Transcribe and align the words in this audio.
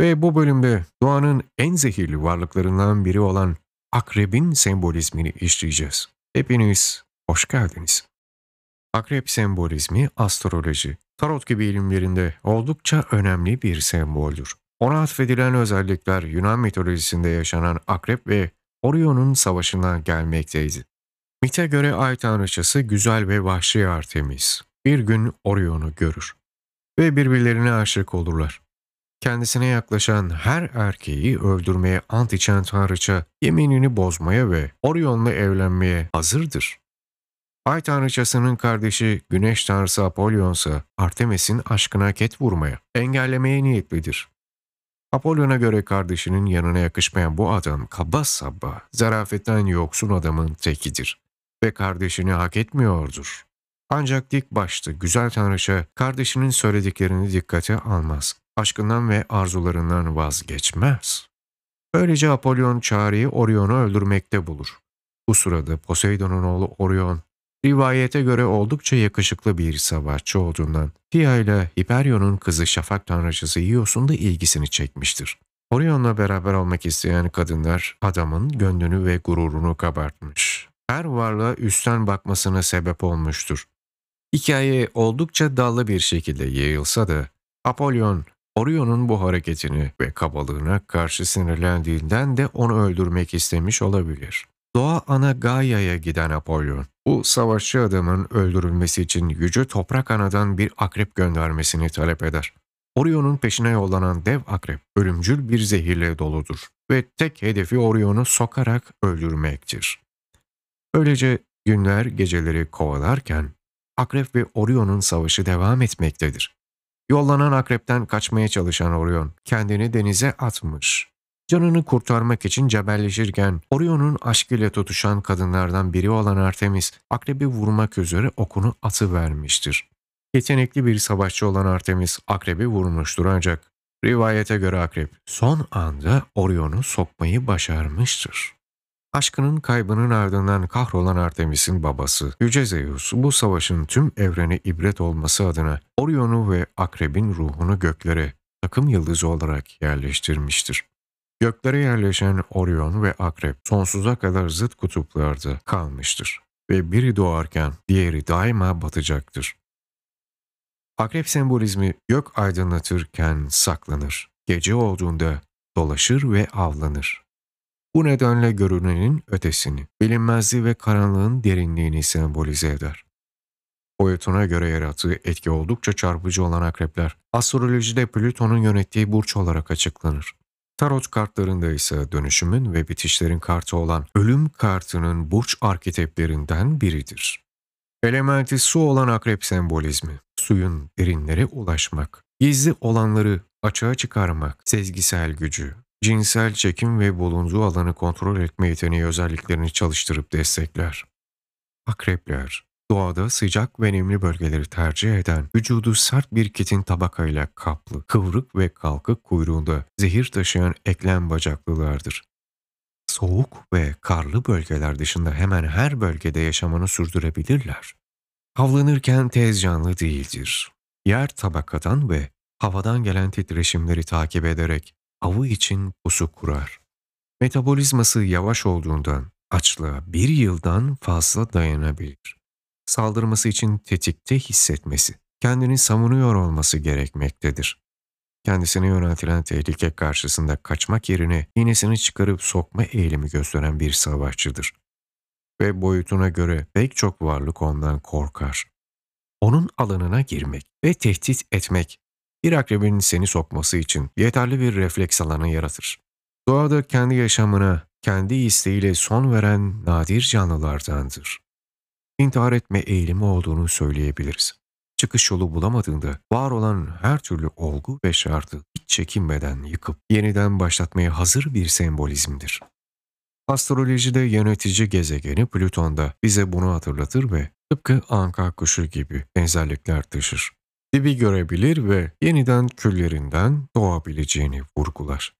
Ve 0.00 0.22
bu 0.22 0.34
bölümde 0.34 0.84
doğanın 1.02 1.42
en 1.58 1.74
zehirli 1.74 2.22
varlıklarından 2.22 3.04
biri 3.04 3.20
olan 3.20 3.56
akrebin 3.92 4.52
sembolizmini 4.52 5.32
işleyeceğiz. 5.40 6.08
Hepiniz 6.32 7.04
hoş 7.30 7.44
geldiniz. 7.44 8.08
Akrep 8.94 9.30
sembolizmi 9.30 10.08
astroloji, 10.16 10.96
tarot 11.16 11.46
gibi 11.46 11.66
ilimlerinde 11.66 12.34
oldukça 12.44 13.04
önemli 13.10 13.62
bir 13.62 13.80
semboldür. 13.80 14.54
Ona 14.80 15.02
atfedilen 15.02 15.54
özellikler 15.54 16.22
Yunan 16.22 16.60
mitolojisinde 16.60 17.28
yaşanan 17.28 17.80
akrep 17.86 18.26
ve 18.26 18.50
Orion'un 18.82 19.34
savaşından 19.34 20.04
gelmekteydi. 20.04 20.84
Mite 21.42 21.66
göre 21.66 21.92
ay 21.92 22.16
tanrıçası 22.16 22.80
güzel 22.80 23.28
ve 23.28 23.44
vahşi 23.44 23.86
Artemis 23.86 24.62
bir 24.84 24.98
gün 24.98 25.32
Orion'u 25.44 25.94
görür 25.94 26.34
ve 26.98 27.16
birbirlerine 27.16 27.72
aşık 27.72 28.14
olurlar. 28.14 28.67
Kendisine 29.20 29.66
yaklaşan 29.66 30.30
her 30.30 30.62
erkeği 30.62 31.38
öldürmeye 31.38 32.02
ant 32.08 32.32
içen 32.32 32.62
tanrıça 32.62 33.24
yeminini 33.42 33.96
bozmaya 33.96 34.50
ve 34.50 34.70
Orion'la 34.82 35.32
evlenmeye 35.32 36.08
hazırdır. 36.12 36.78
Ay 37.66 37.80
tanrıçasının 37.80 38.56
kardeşi 38.56 39.20
güneş 39.28 39.64
tanrısı 39.64 40.04
Apollon 40.04 40.52
ise 40.52 40.82
Artemis'in 40.98 41.62
aşkına 41.64 42.12
ket 42.12 42.40
vurmaya, 42.40 42.78
engellemeye 42.94 43.62
niyetlidir. 43.62 44.28
Apollon'a 45.12 45.56
göre 45.56 45.84
kardeşinin 45.84 46.46
yanına 46.46 46.78
yakışmayan 46.78 47.38
bu 47.38 47.52
adam 47.52 47.86
kaba 47.86 48.24
saba, 48.24 48.82
zarafetten 48.92 49.66
yoksun 49.66 50.10
adamın 50.10 50.54
tekidir 50.54 51.20
ve 51.64 51.74
kardeşini 51.74 52.32
hak 52.32 52.56
etmiyordur. 52.56 53.47
Ancak 53.90 54.30
dik 54.30 54.50
başlı 54.50 54.92
güzel 54.92 55.30
tanrıça 55.30 55.84
kardeşinin 55.94 56.50
söylediklerini 56.50 57.32
dikkate 57.32 57.78
almaz. 57.78 58.36
Aşkından 58.56 59.08
ve 59.08 59.24
arzularından 59.28 60.16
vazgeçmez. 60.16 61.28
Böylece 61.94 62.30
Apollon 62.30 62.80
çareyi 62.80 63.28
Orion'u 63.28 63.76
öldürmekte 63.76 64.46
bulur. 64.46 64.78
Bu 65.28 65.34
sırada 65.34 65.76
Poseidon'un 65.76 66.42
oğlu 66.42 66.74
Orion, 66.78 67.20
rivayete 67.64 68.22
göre 68.22 68.44
oldukça 68.44 68.96
yakışıklı 68.96 69.58
bir 69.58 69.76
savaşçı 69.76 70.40
olduğundan 70.40 70.92
Pia 71.10 71.36
ile 71.36 71.70
Hiperion'un 71.80 72.36
kızı 72.36 72.66
şafak 72.66 73.06
tanrıçısı 73.06 73.60
Ios'un 73.60 74.08
da 74.08 74.14
ilgisini 74.14 74.68
çekmiştir. 74.68 75.38
Orion'la 75.70 76.18
beraber 76.18 76.54
olmak 76.54 76.86
isteyen 76.86 77.28
kadınlar 77.28 77.98
adamın 78.02 78.48
gönlünü 78.48 79.04
ve 79.04 79.16
gururunu 79.16 79.76
kabartmış. 79.76 80.68
Her 80.90 81.04
varlığa 81.04 81.54
üstten 81.54 82.06
bakmasına 82.06 82.62
sebep 82.62 83.04
olmuştur. 83.04 83.64
Hikaye 84.32 84.88
oldukça 84.94 85.56
dallı 85.56 85.88
bir 85.88 86.00
şekilde 86.00 86.44
yayılsa 86.44 87.08
da 87.08 87.28
Apollon, 87.64 88.24
Orion'un 88.56 89.08
bu 89.08 89.20
hareketini 89.20 89.92
ve 90.00 90.12
kabalığına 90.12 90.80
karşı 90.86 91.26
sinirlendiğinden 91.26 92.36
de 92.36 92.46
onu 92.46 92.82
öldürmek 92.82 93.34
istemiş 93.34 93.82
olabilir. 93.82 94.46
Doğa 94.76 95.02
ana 95.06 95.32
Gaia'ya 95.32 95.96
giden 95.96 96.30
Apollon, 96.30 96.86
bu 97.06 97.24
savaşçı 97.24 97.82
adamın 97.82 98.26
öldürülmesi 98.30 99.02
için 99.02 99.28
yüce 99.28 99.64
toprak 99.64 100.10
anadan 100.10 100.58
bir 100.58 100.72
akrep 100.76 101.14
göndermesini 101.14 101.88
talep 101.88 102.22
eder. 102.22 102.52
Orion'un 102.94 103.36
peşine 103.36 103.70
yollanan 103.70 104.26
dev 104.26 104.40
akrep 104.46 104.80
ölümcül 104.96 105.48
bir 105.48 105.58
zehirle 105.58 106.18
doludur 106.18 106.68
ve 106.90 107.02
tek 107.02 107.42
hedefi 107.42 107.78
Orion'u 107.78 108.24
sokarak 108.24 108.82
öldürmektir. 109.02 110.00
Böylece 110.94 111.38
günler 111.66 112.06
geceleri 112.06 112.70
kovalarken 112.70 113.50
Akrep 113.98 114.34
ve 114.34 114.46
Orion'un 114.54 115.00
savaşı 115.00 115.46
devam 115.46 115.82
etmektedir. 115.82 116.56
Yollanan 117.10 117.52
akrepten 117.52 118.06
kaçmaya 118.06 118.48
çalışan 118.48 118.92
Orion 118.92 119.32
kendini 119.44 119.92
denize 119.92 120.32
atmış. 120.32 121.08
Canını 121.48 121.84
kurtarmak 121.84 122.44
için 122.44 122.68
cebelleşirken 122.68 123.60
Orion'un 123.70 124.18
aşkıyla 124.22 124.70
tutuşan 124.70 125.20
kadınlardan 125.20 125.92
biri 125.92 126.10
olan 126.10 126.36
Artemis 126.36 126.92
akrebi 127.10 127.46
vurmak 127.46 127.98
üzere 127.98 128.30
okunu 128.36 128.74
atı 128.82 129.12
vermiştir. 129.12 129.88
Yetenekli 130.34 130.86
bir 130.86 130.98
savaşçı 130.98 131.46
olan 131.46 131.66
Artemis 131.66 132.18
akrebi 132.26 132.66
vurmuştur 132.66 133.26
ancak 133.26 133.72
rivayete 134.04 134.56
göre 134.56 134.80
akrep 134.80 135.10
son 135.26 135.66
anda 135.70 136.22
Orion'u 136.34 136.82
sokmayı 136.82 137.46
başarmıştır. 137.46 138.57
Aşkının 139.12 139.56
kaybının 139.56 140.10
ardından 140.10 140.66
kahrolan 140.66 141.16
Artemis'in 141.16 141.82
babası 141.82 142.32
Yüce 142.40 142.66
Zeus 142.66 143.12
bu 143.12 143.32
savaşın 143.32 143.84
tüm 143.84 144.12
evrene 144.16 144.60
ibret 144.64 145.00
olması 145.00 145.46
adına 145.46 145.80
Orion'u 145.96 146.50
ve 146.50 146.66
Akreb'in 146.76 147.34
ruhunu 147.34 147.78
göklere 147.78 148.32
takım 148.62 148.88
yıldızı 148.88 149.28
olarak 149.28 149.82
yerleştirmiştir. 149.82 150.84
Göklere 151.40 151.78
yerleşen 151.78 152.44
Orion 152.50 153.02
ve 153.02 153.12
Akrep 153.12 153.56
sonsuza 153.64 154.16
kadar 154.16 154.48
zıt 154.48 154.74
kutuplarda 154.74 155.58
kalmıştır 155.58 156.40
ve 156.70 156.92
biri 156.92 157.16
doğarken 157.16 157.72
diğeri 157.88 158.26
daima 158.26 158.82
batacaktır. 158.82 159.56
Akrep 160.98 161.28
sembolizmi 161.28 161.94
gök 162.08 162.38
aydınlatırken 162.38 163.46
saklanır, 163.50 164.30
gece 164.46 164.74
olduğunda 164.74 165.40
dolaşır 165.76 166.32
ve 166.32 166.46
avlanır. 166.52 167.27
Bu 167.94 168.04
nedenle 168.04 168.52
görünenin 168.52 169.22
ötesini, 169.26 169.86
bilinmezliği 170.00 170.64
ve 170.64 170.74
karanlığın 170.74 171.44
derinliğini 171.44 172.02
sembolize 172.02 172.68
eder. 172.68 173.04
Boyutuna 174.00 174.46
göre 174.46 174.68
yarattığı 174.68 175.12
etki 175.24 175.50
oldukça 175.50 175.92
çarpıcı 175.92 176.44
olan 176.44 176.62
akrepler, 176.62 177.16
astrolojide 177.32 178.06
Plüton'un 178.06 178.58
yönettiği 178.58 179.12
burç 179.12 179.36
olarak 179.36 179.70
açıklanır. 179.70 180.32
Tarot 180.76 181.10
kartlarında 181.10 181.72
ise 181.72 182.12
dönüşümün 182.12 182.72
ve 182.72 182.88
bitişlerin 182.88 183.38
kartı 183.38 183.76
olan 183.76 184.06
ölüm 184.14 184.48
kartının 184.48 185.30
burç 185.30 185.56
arketiplerinden 185.60 186.80
biridir. 186.80 187.44
Elementi 188.02 188.58
su 188.58 188.80
olan 188.80 189.08
akrep 189.08 189.44
sembolizmi, 189.44 190.20
suyun 190.36 190.90
derinlere 190.98 191.46
ulaşmak, 191.46 192.24
gizli 192.40 192.74
olanları 192.80 193.40
açığa 193.62 193.94
çıkarmak, 193.94 194.62
sezgisel 194.64 195.32
gücü, 195.32 195.74
cinsel 196.02 196.54
çekim 196.54 196.98
ve 196.98 197.18
bulunduğu 197.18 197.64
alanı 197.64 197.94
kontrol 197.94 198.40
etme 198.40 198.68
yeteneği 198.68 199.04
özelliklerini 199.04 199.72
çalıştırıp 199.72 200.32
destekler. 200.32 201.04
Akrepler, 201.86 202.64
doğada 202.90 203.30
sıcak 203.30 203.80
ve 203.80 203.92
nemli 203.92 204.22
bölgeleri 204.22 204.66
tercih 204.66 205.18
eden, 205.18 205.48
vücudu 205.54 205.94
sert 205.94 206.34
bir 206.34 206.52
kitin 206.52 206.82
tabakayla 206.82 207.48
kaplı, 207.54 208.02
kıvrık 208.02 208.56
ve 208.56 208.68
kalkık 208.68 209.24
kuyruğunda 209.24 209.84
zehir 209.98 210.24
taşıyan 210.24 210.74
eklem 210.86 211.30
bacaklılardır. 211.30 212.24
Soğuk 213.06 213.56
ve 213.72 213.94
karlı 214.00 214.44
bölgeler 214.44 214.98
dışında 214.98 215.34
hemen 215.34 215.64
her 215.64 216.00
bölgede 216.00 216.40
yaşamını 216.40 216.88
sürdürebilirler. 216.88 217.94
Havlanırken 218.54 219.28
tez 219.28 219.60
canlı 219.60 219.98
değildir. 219.98 220.72
Yer 221.06 221.28
tabakadan 221.28 222.10
ve 222.10 222.28
havadan 222.58 223.04
gelen 223.04 223.30
titreşimleri 223.30 224.04
takip 224.04 224.44
ederek 224.44 224.94
avı 225.20 225.46
için 225.46 225.92
pusu 226.04 226.32
kurar. 226.32 226.80
Metabolizması 227.40 228.22
yavaş 228.22 228.66
olduğundan 228.66 229.32
açlığa 229.50 230.12
bir 230.12 230.28
yıldan 230.28 230.96
fazla 231.00 231.52
dayanabilir. 231.52 232.36
Saldırması 232.86 233.48
için 233.48 233.78
tetikte 233.78 234.38
hissetmesi, 234.38 235.14
kendini 235.40 235.78
savunuyor 235.78 236.34
olması 236.34 236.78
gerekmektedir. 236.78 237.82
Kendisine 238.44 238.86
yöneltilen 238.86 239.42
tehlike 239.42 239.90
karşısında 239.90 240.56
kaçmak 240.56 241.08
yerine 241.08 241.46
iğnesini 241.54 241.98
çıkarıp 241.98 242.42
sokma 242.42 242.84
eğilimi 242.84 243.28
gösteren 243.28 243.80
bir 243.80 243.92
savaşçıdır. 243.92 244.72
Ve 245.60 245.82
boyutuna 245.82 246.28
göre 246.28 246.66
pek 246.74 246.96
çok 246.96 247.22
varlık 247.22 247.62
ondan 247.62 248.00
korkar. 248.00 248.64
Onun 249.40 249.68
alanına 249.78 250.20
girmek 250.20 250.66
ve 250.84 250.94
tehdit 250.94 251.44
etmek 251.52 251.98
bir 252.44 252.52
akrebin 252.52 252.98
seni 252.98 253.26
sokması 253.26 253.76
için 253.76 254.10
yeterli 254.16 254.60
bir 254.60 254.74
refleks 254.74 255.20
alanı 255.20 255.48
yaratır. 255.48 256.00
Doğada 256.48 256.82
kendi 256.82 257.14
yaşamına, 257.14 257.82
kendi 258.02 258.34
isteğiyle 258.34 258.94
son 258.94 259.32
veren 259.32 259.84
nadir 259.86 260.20
canlılardandır. 260.20 261.38
İntihar 262.18 262.52
etme 262.52 262.78
eğilimi 262.78 263.24
olduğunu 263.24 263.68
söyleyebiliriz. 263.68 264.52
Çıkış 264.96 265.30
yolu 265.30 265.54
bulamadığında 265.54 266.18
var 266.32 266.50
olan 266.50 266.98
her 267.02 267.18
türlü 267.18 267.48
olgu 267.56 268.00
ve 268.04 268.12
şartı 268.12 268.62
hiç 268.76 268.88
çekinmeden 268.88 269.62
yıkıp 269.62 269.98
yeniden 270.10 270.60
başlatmaya 270.60 271.18
hazır 271.18 271.54
bir 271.54 271.66
sembolizmdir. 271.66 272.60
Astrolojide 273.48 274.20
yönetici 274.20 274.88
gezegeni 274.88 275.46
Plüton'da 275.46 276.14
bize 276.22 276.52
bunu 276.52 276.74
hatırlatır 276.74 277.32
ve 277.32 277.50
tıpkı 277.70 278.02
anka 278.08 278.52
kuşu 278.52 278.86
gibi 278.86 279.24
benzerlikler 279.36 280.02
taşır 280.02 280.57
dibi 280.94 281.16
görebilir 281.16 281.88
ve 281.88 282.12
yeniden 282.22 282.68
küllerinden 282.68 283.68
doğabileceğini 283.76 284.62
vurgular. 284.78 285.34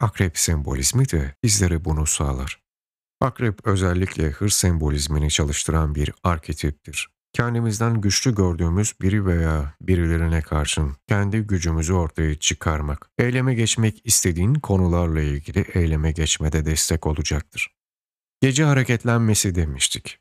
Akrep 0.00 0.38
sembolizmi 0.38 1.10
de 1.10 1.34
bizlere 1.44 1.84
bunu 1.84 2.06
sağlar. 2.06 2.62
Akrep 3.20 3.66
özellikle 3.66 4.30
hırs 4.30 4.54
sembolizmini 4.54 5.30
çalıştıran 5.30 5.94
bir 5.94 6.12
arketiptir. 6.24 7.08
kendimizden 7.32 8.00
güçlü 8.00 8.34
gördüğümüz 8.34 8.94
biri 9.00 9.26
veya 9.26 9.74
birilerine 9.80 10.42
karşın 10.42 10.96
kendi 11.08 11.40
gücümüzü 11.40 11.92
ortaya 11.92 12.34
çıkarmak, 12.34 13.10
eyleme 13.18 13.54
geçmek 13.54 14.00
istediğin 14.04 14.54
konularla 14.54 15.20
ilgili 15.20 15.60
eyleme 15.74 16.12
geçmede 16.12 16.64
destek 16.64 17.06
olacaktır. 17.06 17.74
Gece 18.40 18.64
hareketlenmesi 18.64 19.54
demiştik. 19.54 20.18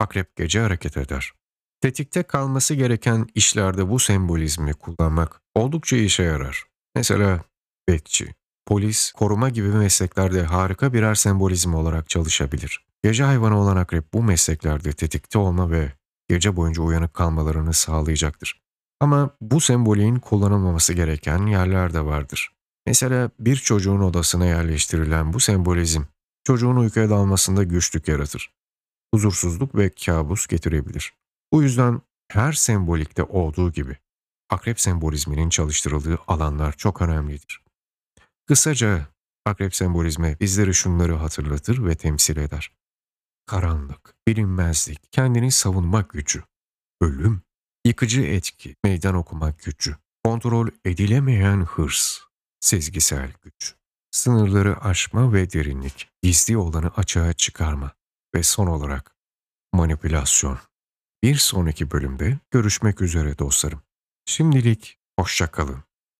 Akrep 0.00 0.36
gece 0.36 0.60
hareket 0.60 0.96
eder. 0.96 1.32
Tetikte 1.80 2.22
kalması 2.22 2.74
gereken 2.74 3.26
işlerde 3.34 3.88
bu 3.88 3.98
sembolizmi 3.98 4.74
kullanmak 4.74 5.40
oldukça 5.54 5.96
işe 5.96 6.22
yarar. 6.22 6.64
Mesela 6.94 7.40
bekçi, 7.88 8.34
polis, 8.66 9.12
koruma 9.12 9.48
gibi 9.48 9.68
mesleklerde 9.68 10.42
harika 10.42 10.92
birer 10.92 11.14
sembolizm 11.14 11.74
olarak 11.74 12.08
çalışabilir. 12.08 12.86
Gece 13.04 13.24
hayvanı 13.24 13.60
olan 13.60 13.76
akrep 13.76 14.12
bu 14.14 14.22
mesleklerde 14.22 14.92
tetikte 14.92 15.38
olma 15.38 15.70
ve 15.70 15.92
gece 16.28 16.56
boyunca 16.56 16.82
uyanık 16.82 17.14
kalmalarını 17.14 17.72
sağlayacaktır. 17.72 18.60
Ama 19.00 19.30
bu 19.40 19.60
sembolün 19.60 20.16
kullanılmaması 20.16 20.92
gereken 20.92 21.46
yerler 21.46 21.94
de 21.94 22.04
vardır. 22.04 22.52
Mesela 22.86 23.30
bir 23.40 23.56
çocuğun 23.56 24.00
odasına 24.00 24.46
yerleştirilen 24.46 25.32
bu 25.32 25.40
sembolizm, 25.40 26.02
çocuğun 26.44 26.76
uykuya 26.76 27.10
dalmasında 27.10 27.62
güçlük 27.62 28.08
yaratır. 28.08 28.52
Huzursuzluk 29.14 29.74
ve 29.74 29.90
kabus 29.90 30.46
getirebilir. 30.46 31.12
Bu 31.52 31.62
yüzden 31.62 32.00
her 32.28 32.52
sembolikte 32.52 33.22
olduğu 33.22 33.72
gibi 33.72 33.96
akrep 34.50 34.80
sembolizminin 34.80 35.48
çalıştırıldığı 35.48 36.18
alanlar 36.26 36.72
çok 36.72 37.02
önemlidir. 37.02 37.62
Kısaca 38.46 39.06
akrep 39.44 39.74
sembolizmi 39.74 40.36
bizlere 40.40 40.72
şunları 40.72 41.14
hatırlatır 41.14 41.86
ve 41.86 41.94
temsil 41.94 42.36
eder. 42.36 42.72
Karanlık, 43.46 44.14
bilinmezlik, 44.28 45.12
kendini 45.12 45.52
savunma 45.52 46.00
gücü, 46.00 46.44
ölüm, 47.00 47.42
yıkıcı 47.84 48.22
etki, 48.22 48.76
meydan 48.84 49.14
okumak 49.14 49.62
gücü, 49.62 49.96
kontrol 50.24 50.68
edilemeyen 50.84 51.64
hırs, 51.64 52.18
sezgisel 52.60 53.32
güç, 53.42 53.74
sınırları 54.10 54.84
aşma 54.84 55.32
ve 55.32 55.52
derinlik, 55.52 56.08
gizli 56.22 56.56
olanı 56.56 56.90
açığa 56.96 57.32
çıkarma 57.32 57.92
ve 58.34 58.42
son 58.42 58.66
olarak 58.66 59.16
manipülasyon. 59.72 60.58
Bir 61.22 61.34
sonraki 61.34 61.90
bölümde 61.90 62.38
görüşmek 62.50 63.00
üzere 63.00 63.38
dostlarım. 63.38 63.82
Şimdilik 64.24 64.98
hoşça 65.18 65.50
kalın. 65.50 65.85